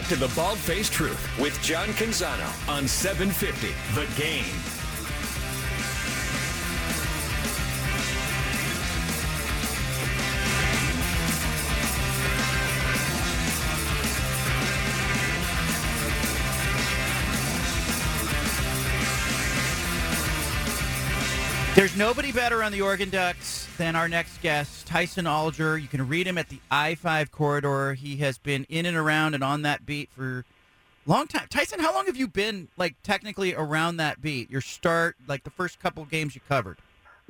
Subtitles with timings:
[0.00, 4.44] Back to the Bald Faced Truth with John Canzano on 750 The Game.
[21.74, 25.78] There's nobody better on the Oregon Ducks than our next guest, Tyson Alger.
[25.78, 27.94] You can read him at the I 5 corridor.
[27.94, 30.44] He has been in and around and on that beat for
[31.06, 31.46] a long time.
[31.48, 34.50] Tyson, how long have you been, like, technically around that beat?
[34.50, 36.76] Your start, like, the first couple games you covered?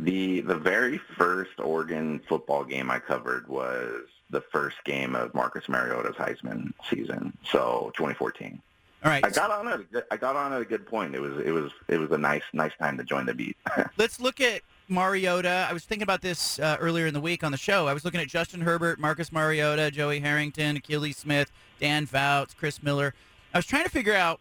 [0.00, 5.68] The the very first Oregon football game I covered was the first game of Marcus
[5.68, 8.60] Mariota's Heisman season, so 2014.
[9.04, 9.24] All right.
[9.24, 11.14] I got on at a good, I got on at a good point.
[11.14, 13.56] It was it was it was a nice nice time to join the beat.
[13.98, 15.66] Let's look at Mariota.
[15.68, 17.86] I was thinking about this uh, earlier in the week on the show.
[17.86, 22.82] I was looking at Justin Herbert, Marcus Mariota, Joey Harrington, Akili Smith, Dan Fouts, Chris
[22.82, 23.14] Miller.
[23.54, 24.40] I was trying to figure out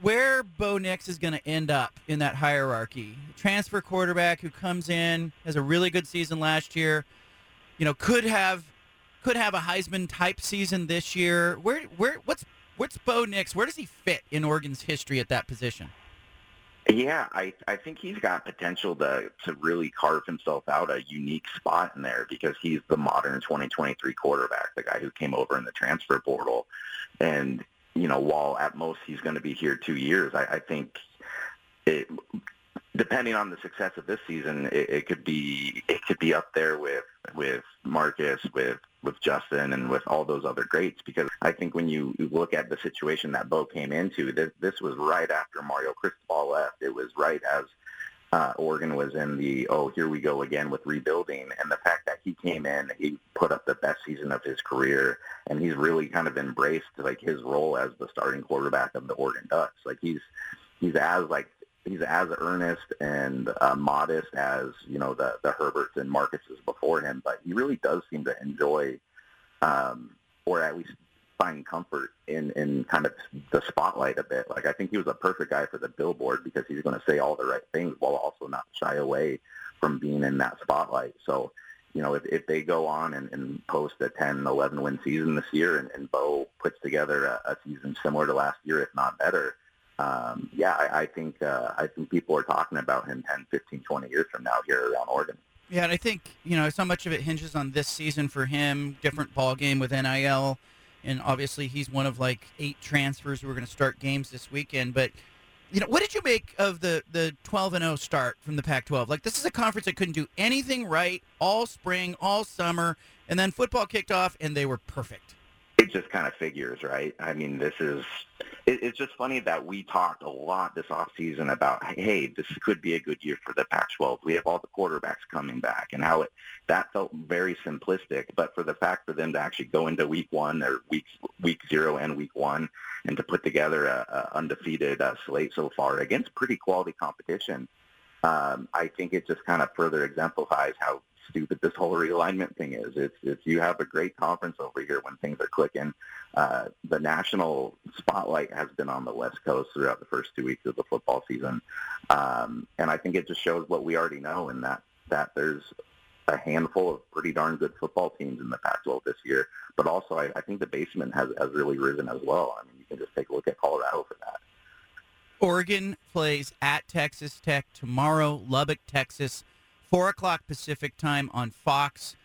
[0.00, 3.16] where Bo Nix is going to end up in that hierarchy.
[3.36, 7.04] Transfer quarterback who comes in has a really good season last year.
[7.78, 8.64] You know, could have
[9.22, 11.58] could have a Heisman type season this year.
[11.62, 12.44] Where where what's
[12.76, 13.54] what's Bo Nix?
[13.54, 15.90] Where does he fit in Oregon's history at that position?
[16.88, 21.46] Yeah, I I think he's got potential to to really carve himself out a unique
[21.54, 25.64] spot in there because he's the modern 2023 quarterback, the guy who came over in
[25.64, 26.66] the transfer portal,
[27.20, 30.58] and you know while at most he's going to be here two years, I, I
[30.58, 30.98] think
[31.86, 32.08] it
[32.96, 36.52] depending on the success of this season, it, it could be it could be up
[36.52, 37.04] there with
[37.34, 41.02] with Marcus, with with Justin, and with all those other greats.
[41.02, 44.80] Because I think when you, look at the situation that Bo came into, this this
[44.80, 46.82] was right after Mario Cristobal left.
[46.82, 47.64] It was right as
[48.32, 52.06] uh, Oregon was in the oh here we go again with rebuilding, and the fact
[52.06, 55.74] that he came in, he put up the best season of his career, and he's
[55.74, 59.80] really kind of embraced like his role as the starting quarterback of the Oregon Ducks.
[59.84, 60.20] Like he's
[60.80, 61.48] he's as like
[61.84, 67.00] he's as earnest and uh, modest as you know the the Herberts and Marcuses before
[67.00, 68.98] him, but he really does seem to enjoy,
[69.62, 70.10] um,
[70.44, 70.92] or at least
[71.38, 73.14] find comfort in in kind of
[73.50, 74.48] the spotlight a bit.
[74.48, 77.04] Like I think he was a perfect guy for the billboard because he's going to
[77.06, 79.40] say all the right things while also not shy away
[79.80, 81.14] from being in that spotlight.
[81.24, 81.52] So.
[81.94, 85.34] You know, if, if they go on and, and post a 10, 11 win season
[85.34, 88.88] this year and, and Bo puts together a, a season similar to last year, if
[88.94, 89.56] not better,
[90.02, 93.80] um, yeah, I, I think uh, I think people are talking about him 10, 15,
[93.80, 95.36] 20 years from now here around Oregon.
[95.70, 98.46] Yeah, and I think you know so much of it hinges on this season for
[98.46, 98.96] him.
[99.00, 100.58] Different ball game with NIL,
[101.04, 104.50] and obviously he's one of like eight transfers who are going to start games this
[104.50, 104.92] weekend.
[104.92, 105.12] But
[105.70, 108.62] you know, what did you make of the the 12 and 0 start from the
[108.62, 109.08] Pac-12?
[109.08, 112.96] Like this is a conference that couldn't do anything right all spring, all summer,
[113.28, 115.34] and then football kicked off and they were perfect.
[115.78, 117.14] It just kind of figures, right?
[117.18, 118.04] I mean, this is
[118.66, 122.46] it, it's just funny that we talked a lot this off season about, hey, this
[122.60, 124.18] could be a good year for the Pac-12.
[124.24, 126.32] We have all the quarterbacks coming back, and how it
[126.68, 128.26] that felt very simplistic.
[128.36, 131.04] But for the fact for them to actually go into week one or week
[131.40, 132.68] week zero and week one,
[133.04, 137.68] and to put together a, a undefeated uh, slate so far against pretty quality competition,
[138.22, 142.74] um, I think it just kind of further exemplifies how stupid this whole realignment thing
[142.74, 142.96] is.
[142.96, 145.92] It's it's you have a great conference over here when things are clicking.
[146.34, 150.66] Uh, the national spotlight has been on the West Coast throughout the first two weeks
[150.66, 151.60] of the football season,
[152.10, 155.62] um, and I think it just shows what we already know in that that there's
[156.28, 159.48] a handful of pretty darn good football teams in the Pac-12 this year.
[159.76, 162.56] But also, I, I think the basement has has really risen as well.
[162.60, 164.40] I mean, you can just take a look at Colorado for that.
[165.40, 168.40] Oregon plays at Texas Tech tomorrow.
[168.48, 169.42] Lubbock, Texas
[169.92, 172.16] 4 o'clock Pacific time on Fox.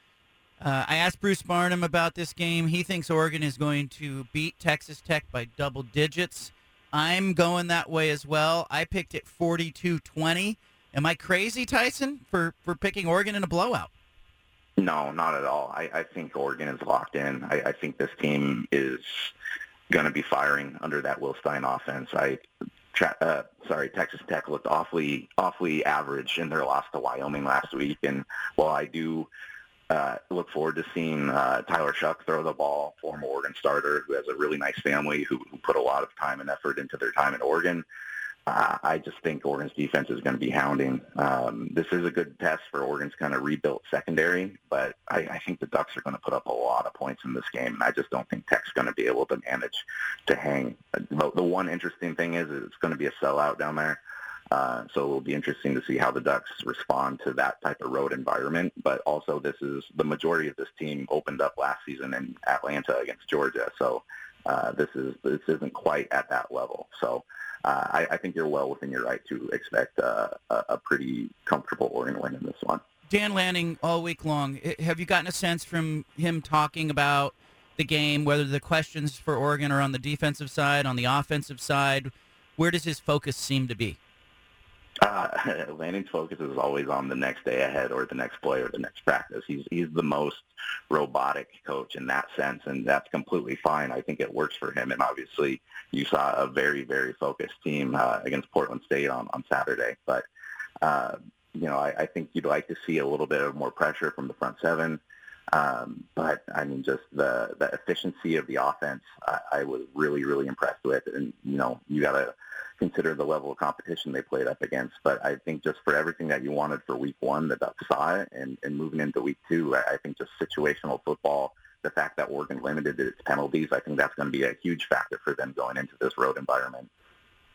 [0.62, 2.68] Uh, I asked Bruce Barnum about this game.
[2.68, 6.54] He thinks Oregon is going to beat Texas Tech by double digits.
[6.94, 8.68] I'm going that way as well.
[8.72, 10.56] I picked it 42-20.
[10.94, 13.92] Am I crazy, Tyson, for, for picking Oregon in a blowout?
[14.78, 15.74] No, not at all.
[15.76, 17.44] I, I think Oregon is locked in.
[17.44, 19.02] I, I think this team is
[19.92, 22.12] going to be firing under that Will Stein offense.
[22.14, 22.40] I
[23.02, 27.98] uh, sorry, Texas Tech looked awfully awfully average in their loss to Wyoming last week.
[28.04, 29.28] And while I do
[29.90, 34.14] uh, look forward to seeing uh, Tyler Shough throw the ball, former Oregon starter who
[34.14, 36.98] has a really nice family who, who put a lot of time and effort into
[36.98, 37.86] their time in Oregon.
[38.50, 41.02] I just think Oregon's defense is going to be hounding.
[41.18, 45.40] Um, this is a good test for Oregon's kind of rebuilt secondary, but I, I
[45.46, 47.74] think the Ducks are going to put up a lot of points in this game,
[47.74, 49.86] and I just don't think Tech's going to be able to manage
[50.28, 50.78] to hang.
[50.94, 54.00] The, the one interesting thing is it's going to be a sellout down there.
[54.50, 57.82] Uh, so it will be interesting to see how the Ducks respond to that type
[57.82, 58.72] of road environment.
[58.82, 62.98] But also, this is the majority of this team opened up last season in Atlanta
[63.00, 63.70] against Georgia.
[63.78, 64.04] So
[64.46, 66.88] uh, this is this isn't quite at that level.
[67.02, 67.26] So
[67.64, 71.30] uh, I, I, think you're well within your right to expect uh, a, a pretty
[71.46, 72.80] comfortable Oregon win in this one.
[73.10, 77.34] Dan Lanning, all week long, have you gotten a sense from him talking about
[77.78, 81.62] the game, whether the questions for Oregon are on the defensive side, on the offensive
[81.62, 82.12] side?
[82.58, 83.98] Where does his focus seem to be?
[85.02, 88.70] Uh, Lanning's focus is always on the next day ahead or the next play or
[88.70, 89.44] the next practice.
[89.48, 90.38] He's he's the most
[90.90, 93.92] robotic coach in that sense, and that's completely fine.
[93.92, 94.92] I think it works for him.
[94.92, 95.62] And obviously,
[95.92, 99.98] you saw a very very focused team uh, against Portland State on on Saturday.
[100.06, 100.24] But
[100.82, 101.18] uh,
[101.54, 104.12] you know, I, I think you'd like to see a little bit of more pressure
[104.12, 105.00] from the front seven.
[105.54, 110.26] Um, but I mean, just the the efficiency of the offense, I, I was really
[110.26, 111.04] really impressed with.
[111.08, 112.34] And you know, you got to
[112.78, 114.96] consider the level of competition they played up against.
[115.04, 118.16] But I think just for everything that you wanted for week one, the Ducks saw
[118.16, 118.30] it.
[118.32, 121.54] And, and moving into week two, I think just situational football,
[121.84, 124.88] the fact that Oregon limited its penalties, I think that's going to be a huge
[124.88, 126.90] factor for them going into this road environment.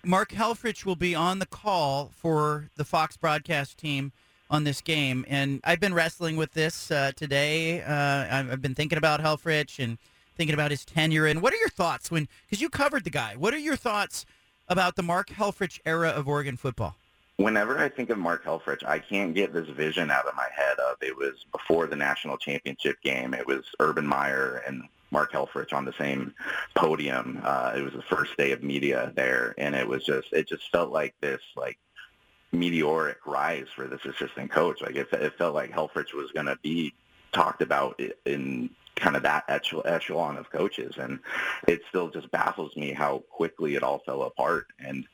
[0.05, 4.13] Mark Helfrich will be on the call for the Fox broadcast team
[4.51, 5.25] on this game.
[5.29, 7.83] And I've been wrestling with this uh, today.
[7.83, 9.99] Uh, I've been thinking about Helfrich and
[10.37, 11.27] thinking about his tenure.
[11.27, 14.27] And what are your thoughts when, because you covered the guy, what are your thoughts
[14.73, 16.97] about the Mark Helfrich era of Oregon football?
[17.37, 20.79] Whenever I think of Mark Helfrich, I can't get this vision out of my head
[20.79, 23.35] of it was before the national championship game.
[23.35, 26.35] It was Urban Meyer and Mark Helfrich on the same
[26.75, 27.41] podium.
[27.45, 30.71] Uh, it was the first day of media there, and it was just it just
[30.71, 31.79] felt like this like
[32.53, 34.81] meteoric rise for this assistant coach.
[34.81, 36.95] Like it, it felt like Helfrich was going to be
[37.33, 40.95] talked about in kind of that echelon of coaches.
[40.99, 41.19] And
[41.69, 44.67] it still just baffles me how quickly it all fell apart.
[44.79, 45.07] And,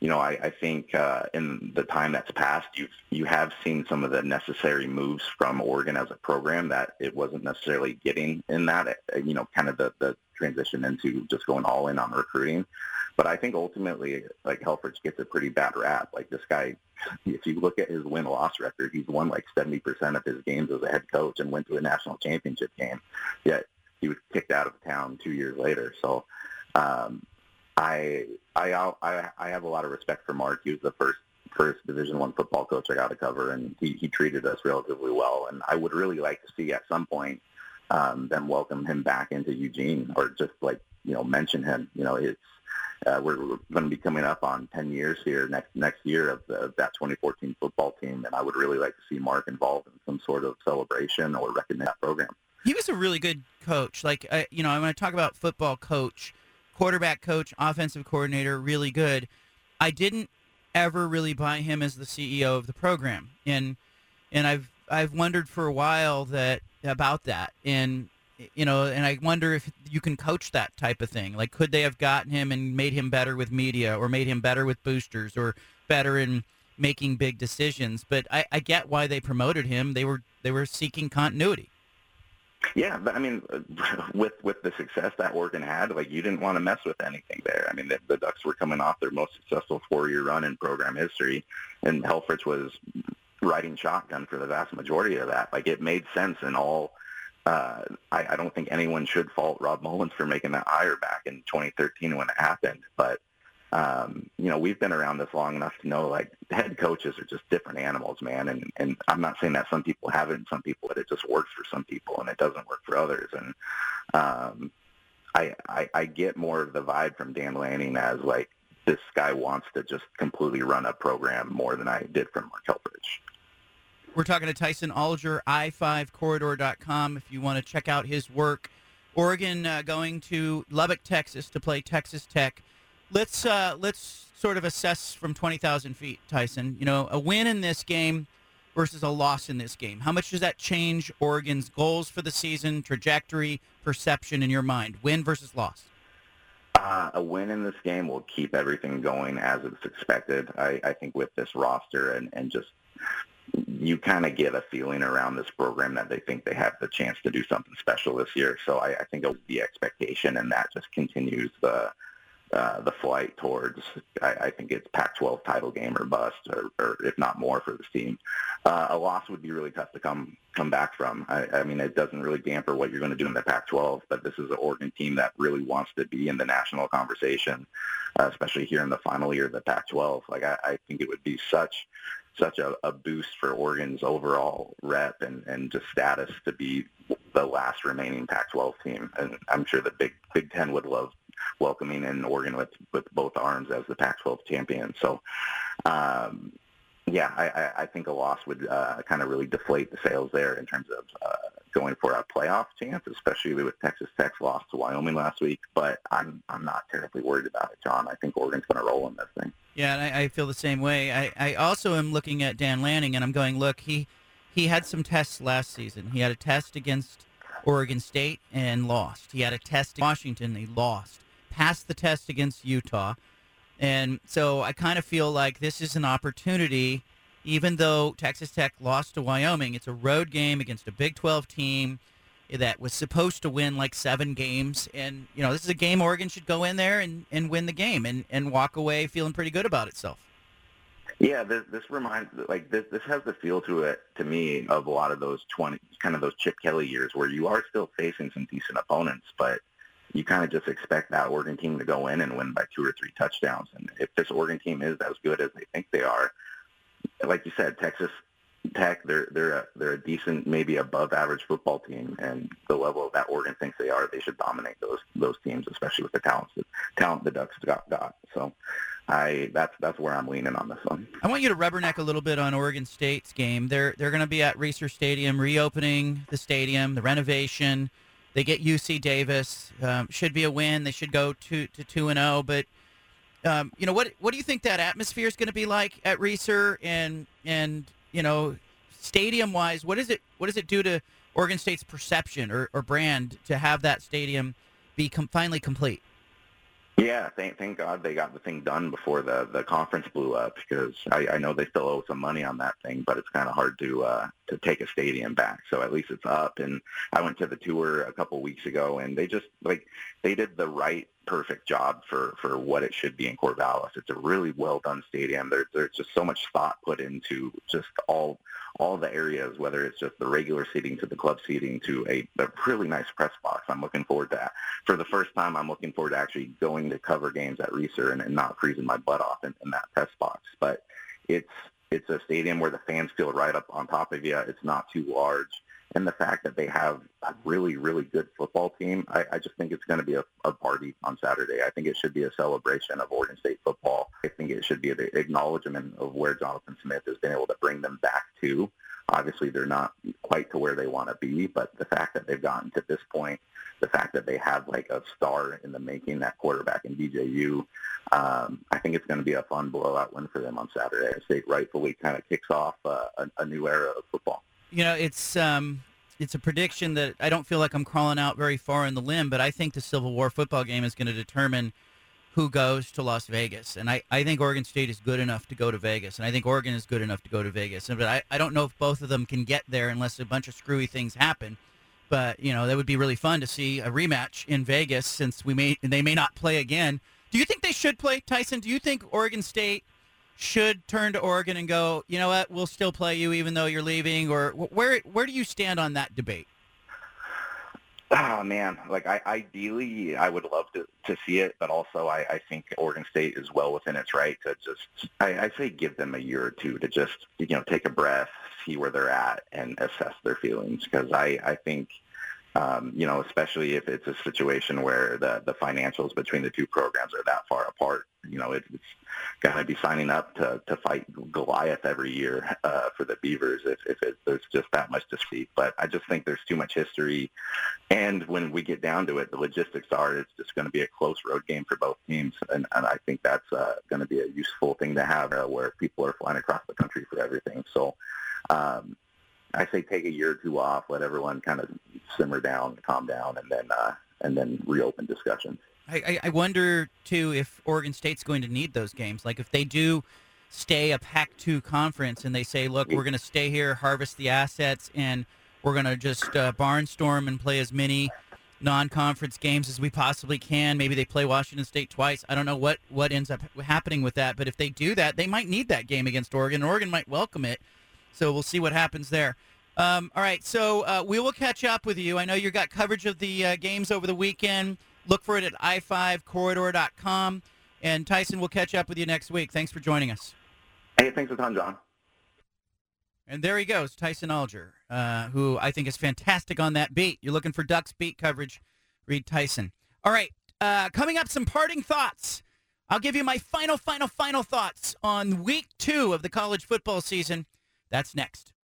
[0.00, 3.86] you know, I, I think uh, in the time that's passed, you've, you have seen
[3.88, 8.42] some of the necessary moves from Oregon as a program that it wasn't necessarily getting
[8.48, 11.98] in that, uh, you know, kind of the, the transition into just going all in
[11.98, 12.66] on recruiting.
[13.16, 16.10] But I think ultimately, like Helfrich gets a pretty bad rap.
[16.12, 16.76] Like this guy,
[17.24, 20.82] if you look at his win-loss record, he's won like 70% of his games as
[20.82, 23.00] a head coach and went to a national championship game.
[23.44, 23.66] Yet
[24.00, 25.94] he was kicked out of town two years later.
[26.00, 26.24] So
[26.74, 27.24] um,
[27.76, 28.72] I, I
[29.02, 30.60] I I have a lot of respect for Mark.
[30.64, 31.18] He was the first
[31.56, 35.10] first Division One football coach I got to cover, and he, he treated us relatively
[35.10, 35.48] well.
[35.50, 37.40] And I would really like to see at some point
[37.90, 41.90] um, them welcome him back into Eugene, or just like you know mention him.
[41.94, 42.38] You know, it's
[43.06, 46.42] uh, we're, going to be coming up on 10 years here next next year of,
[46.48, 49.86] the, of that 2014 football team, and I would really like to see Mark involved
[49.86, 52.28] in some sort of celebration or recognize that program.
[52.64, 54.02] He was a really good coach.
[54.02, 56.34] Like, I, you know, I'm going to talk about football coach,
[56.76, 59.28] quarterback coach, offensive coordinator, really good.
[59.80, 60.28] I didn't
[60.74, 63.76] ever really buy him as the CEO of the program, and
[64.32, 68.08] and I've I've wondered for a while that about that, and
[68.54, 71.34] you know, and I wonder if you can coach that type of thing.
[71.34, 74.40] Like, could they have gotten him and made him better with media, or made him
[74.40, 75.54] better with boosters, or
[75.88, 76.44] better in
[76.76, 78.04] making big decisions?
[78.08, 79.94] But I, I get why they promoted him.
[79.94, 81.70] They were they were seeking continuity.
[82.74, 83.42] Yeah, but I mean,
[84.14, 87.40] with with the success that Oregon had, like you didn't want to mess with anything
[87.44, 87.66] there.
[87.70, 90.96] I mean, the, the Ducks were coming off their most successful four-year run in program
[90.96, 91.44] history,
[91.82, 92.72] and Helfrich was
[93.42, 95.52] riding shotgun for the vast majority of that.
[95.52, 96.92] Like it made sense in all
[97.46, 101.22] uh, I, I don't think anyone should fault Rob Mullens for making that hire back
[101.26, 102.80] in 2013 when it happened.
[102.96, 103.20] But
[103.72, 107.24] um, you know, we've been around this long enough to know like head coaches are
[107.24, 108.48] just different animals, man.
[108.48, 111.08] And and I'm not saying that some people have it and some people that it
[111.08, 113.30] just works for some people and it doesn't work for others.
[113.32, 113.54] And
[114.14, 114.70] um,
[115.34, 118.50] I, I I get more of the vibe from Dan Lanning as like
[118.86, 122.64] this guy wants to just completely run a program more than I did from Mark
[122.66, 123.20] Helfrich.
[124.16, 128.70] We're talking to Tyson Alger, i5corridor.com, if you want to check out his work.
[129.14, 132.62] Oregon uh, going to Lubbock, Texas to play Texas Tech.
[133.12, 136.76] Let's uh, let's sort of assess from 20,000 feet, Tyson.
[136.78, 138.26] You know, a win in this game
[138.74, 140.00] versus a loss in this game.
[140.00, 144.96] How much does that change Oregon's goals for the season, trajectory, perception in your mind?
[145.02, 145.84] Win versus loss?
[146.74, 150.48] Uh, a win in this game will keep everything going as it's expected.
[150.56, 152.68] I, I think with this roster and, and just
[153.66, 156.88] you kind of get a feeling around this program that they think they have the
[156.88, 158.58] chance to do something special this year.
[158.66, 161.92] So I, I think it was the expectation, and that just continues the
[162.52, 163.82] uh, the flight towards,
[164.22, 167.72] I, I think it's Pac-12 title game or bust, or, or if not more for
[167.72, 168.18] this team.
[168.64, 171.26] Uh, a loss would be really tough to come come back from.
[171.28, 174.02] I, I mean, it doesn't really damper what you're going to do in the Pac-12,
[174.08, 177.66] but this is an Oregon team that really wants to be in the national conversation,
[178.18, 180.22] uh, especially here in the final year of the Pac-12.
[180.28, 181.88] Like, I, I think it would be such
[182.38, 186.84] such a, a boost for Oregon's overall rep and, and just status to be
[187.34, 189.10] the last remaining Pac-12 team.
[189.18, 191.12] And I'm sure the Big Big Ten would love
[191.58, 194.94] welcoming in Oregon with, with both arms as the Pac-12 champion.
[195.00, 195.20] So,
[195.84, 196.52] um,
[197.06, 200.54] yeah, I, I think a loss would uh, kind of really deflate the sails there
[200.54, 204.76] in terms of uh, going for a playoff chance, especially with Texas Tech's loss to
[204.76, 205.60] Wyoming last week.
[205.74, 208.08] But I'm I'm not terribly worried about it, John.
[208.08, 209.52] I think Oregon's going to roll in this thing.
[209.74, 211.12] Yeah, I, I feel the same way.
[211.12, 214.06] I, I also am looking at Dan Lanning, and I'm going, look, he
[214.54, 216.10] he had some tests last season.
[216.12, 217.26] He had a test against
[217.64, 219.32] Oregon State and lost.
[219.32, 221.20] He had a test in Washington, he lost
[221.56, 223.14] passed the test against Utah.
[223.80, 227.02] And so I kind of feel like this is an opportunity,
[227.46, 231.46] even though Texas Tech lost to Wyoming, it's a road game against a Big 12
[231.46, 232.00] team
[232.50, 234.88] that was supposed to win like seven games.
[234.92, 237.66] And, you know, this is a game Oregon should go in there and, and win
[237.66, 240.18] the game and, and walk away feeling pretty good about itself.
[241.18, 242.84] Yeah, this, this reminds like this.
[242.92, 246.14] This has the feel to it to me of a lot of those twenty, kind
[246.14, 249.60] of those Chip Kelly years where you are still facing some decent opponents, but
[250.12, 252.84] you kind of just expect that Oregon team to go in and win by two
[252.84, 253.68] or three touchdowns.
[253.74, 256.32] And if this Oregon team is as good as they think they are,
[257.24, 258.10] like you said, Texas
[258.74, 263.10] Tech, they're they're a, they're a decent, maybe above average football team, and the level
[263.14, 266.48] that Oregon thinks they are, they should dominate those those teams, especially with the talent
[266.56, 266.64] the
[266.96, 267.88] talent the Ducks got.
[267.90, 268.16] got.
[268.34, 268.52] So,
[269.08, 271.06] I that's that's where I'm leaning on this one.
[271.22, 273.68] I want you to rubberneck a little bit on Oregon State's game.
[273.68, 277.90] They're they're going to be at Reser Stadium, reopening the stadium, the renovation.
[278.34, 279.72] They get UC Davis.
[279.80, 280.84] Um, should be a win.
[280.84, 282.38] They should go to to two and zero.
[282.38, 282.66] Oh, but
[283.46, 284.12] um, you know what?
[284.20, 287.84] What do you think that atmosphere is going to be like at Reser and and
[288.12, 288.56] you know,
[288.98, 289.84] stadium wise?
[289.84, 290.20] What is it?
[290.38, 291.00] What does it do to
[291.34, 294.54] Oregon State's perception or, or brand to have that stadium
[294.96, 296.02] be com- finally complete?
[296.96, 300.56] Yeah, thank thank God they got the thing done before the the conference blew up
[300.56, 303.50] because I, I know they still owe some money on that thing, but it's kind
[303.50, 305.60] of hard to uh, to take a stadium back.
[305.68, 306.58] So at least it's up.
[306.58, 306.80] And
[307.12, 309.86] I went to the tour a couple weeks ago, and they just like
[310.22, 313.96] they did the right perfect job for for what it should be in Corvallis.
[313.96, 315.50] It's a really well done stadium.
[315.50, 318.38] There, there's just so much thought put into just all
[318.78, 322.28] all the areas, whether it's just the regular seating to the club seating to a,
[322.42, 323.64] a really nice press box.
[323.68, 324.52] I'm looking forward to that.
[324.84, 328.12] For the first time, I'm looking forward to actually going to cover games at Reser
[328.12, 330.42] and, and not freezing my butt off in, in that press box.
[330.60, 330.84] But
[331.28, 331.48] it's
[331.90, 334.36] it's a stadium where the fans feel right up on top of you.
[334.36, 335.62] It's not too large
[335.94, 339.56] and the fact that they have a really, really good football team, I, I just
[339.56, 341.62] think it's going to be a, a party on Saturday.
[341.64, 344.10] I think it should be a celebration of Oregon State football.
[344.24, 347.56] I think it should be an acknowledgement of where Jonathan Smith has been able to
[347.60, 348.70] bring them back to.
[349.10, 352.42] Obviously, they're not quite to where they want to be, but the fact that they've
[352.42, 353.38] gotten to this point,
[353.78, 357.64] the fact that they have like a star in the making, that quarterback in DJU,
[358.10, 361.12] um, I think it's going to be a fun blowout win for them on Saturday.
[361.24, 364.94] State rightfully kind of kicks off uh, a, a new era of football you know,
[364.94, 365.82] it's um,
[366.18, 369.02] it's a prediction that I don't feel like I'm crawling out very far in the
[369.02, 371.72] limb, but I think the Civil War football game is going to determine
[372.34, 373.76] who goes to Las Vegas.
[373.76, 376.18] And I, I think Oregon State is good enough to go to Vegas.
[376.18, 377.88] And I think Oregon is good enough to go to Vegas.
[377.88, 380.46] But I, I don't know if both of them can get there unless a bunch
[380.46, 381.56] of screwy things happen.
[382.10, 385.44] But, you know, that would be really fun to see a rematch in Vegas since
[385.44, 387.00] we may they may not play again.
[387.30, 388.60] Do you think they should play, Tyson?
[388.60, 389.84] Do you think Oregon State–
[390.36, 393.66] should turn to Oregon and go, you know what, we'll still play you even though
[393.66, 396.46] you're leaving, or where where do you stand on that debate?
[398.10, 402.20] Oh man, like I ideally I would love to to see it, but also I,
[402.30, 405.96] I think Oregon State is well within its right to just I, I say give
[405.96, 408.28] them a year or two to just you know take a breath,
[408.64, 411.88] see where they're at, and assess their feelings because I I think
[412.56, 416.66] um, you know, especially if it's a situation where the, the financials between the two
[416.66, 418.06] programs are that far apart.
[418.26, 418.82] You know, it, it's
[419.42, 423.60] going to be signing up to, to fight Goliath every year uh, for the Beavers
[423.66, 425.46] if, if it, there's just that much to.
[425.54, 427.30] But I just think there's too much history.
[427.90, 430.80] And when we get down to it, the logistics are it's just going to be
[430.80, 432.32] a close road game for both teams.
[432.48, 435.44] And, and I think that's uh, going to be a useful thing to have uh,
[435.44, 437.64] where people are flying across the country for everything.
[437.74, 437.94] So
[438.48, 438.96] um,
[439.52, 441.68] I say take a year or two off, let everyone kind of
[442.16, 445.58] simmer down, calm down, and then uh, and then reopen discussions.
[445.88, 449.24] I, I wonder too if Oregon State's going to need those games.
[449.24, 450.02] Like if they do
[450.48, 454.28] stay a Pac-2 conference and they say, look, we're going to stay here, harvest the
[454.28, 455.26] assets, and
[455.62, 458.10] we're going to just uh, barnstorm and play as many
[458.60, 460.76] non-conference games as we possibly can.
[460.78, 462.24] Maybe they play Washington State twice.
[462.28, 465.16] I don't know what what ends up happening with that, but if they do that,
[465.16, 466.62] they might need that game against Oregon.
[466.62, 467.60] Oregon might welcome it.
[468.12, 469.36] So we'll see what happens there.
[469.76, 472.18] Um, all right, so uh, we will catch up with you.
[472.18, 474.78] I know you got coverage of the uh, games over the weekend.
[475.06, 477.42] Look for it at i5corridor.com.
[477.82, 479.52] And Tyson, we'll catch up with you next week.
[479.52, 480.34] Thanks for joining us.
[480.98, 481.76] Hey, thanks a ton, John.
[483.28, 487.18] And there he goes, Tyson Alger, uh, who I think is fantastic on that beat.
[487.20, 488.62] You're looking for Ducks beat coverage,
[489.06, 489.72] read Tyson.
[490.04, 490.30] All right,
[490.60, 492.42] uh, coming up, some parting thoughts.
[492.88, 497.00] I'll give you my final, final, final thoughts on week two of the college football
[497.00, 497.46] season.
[497.90, 498.52] That's next.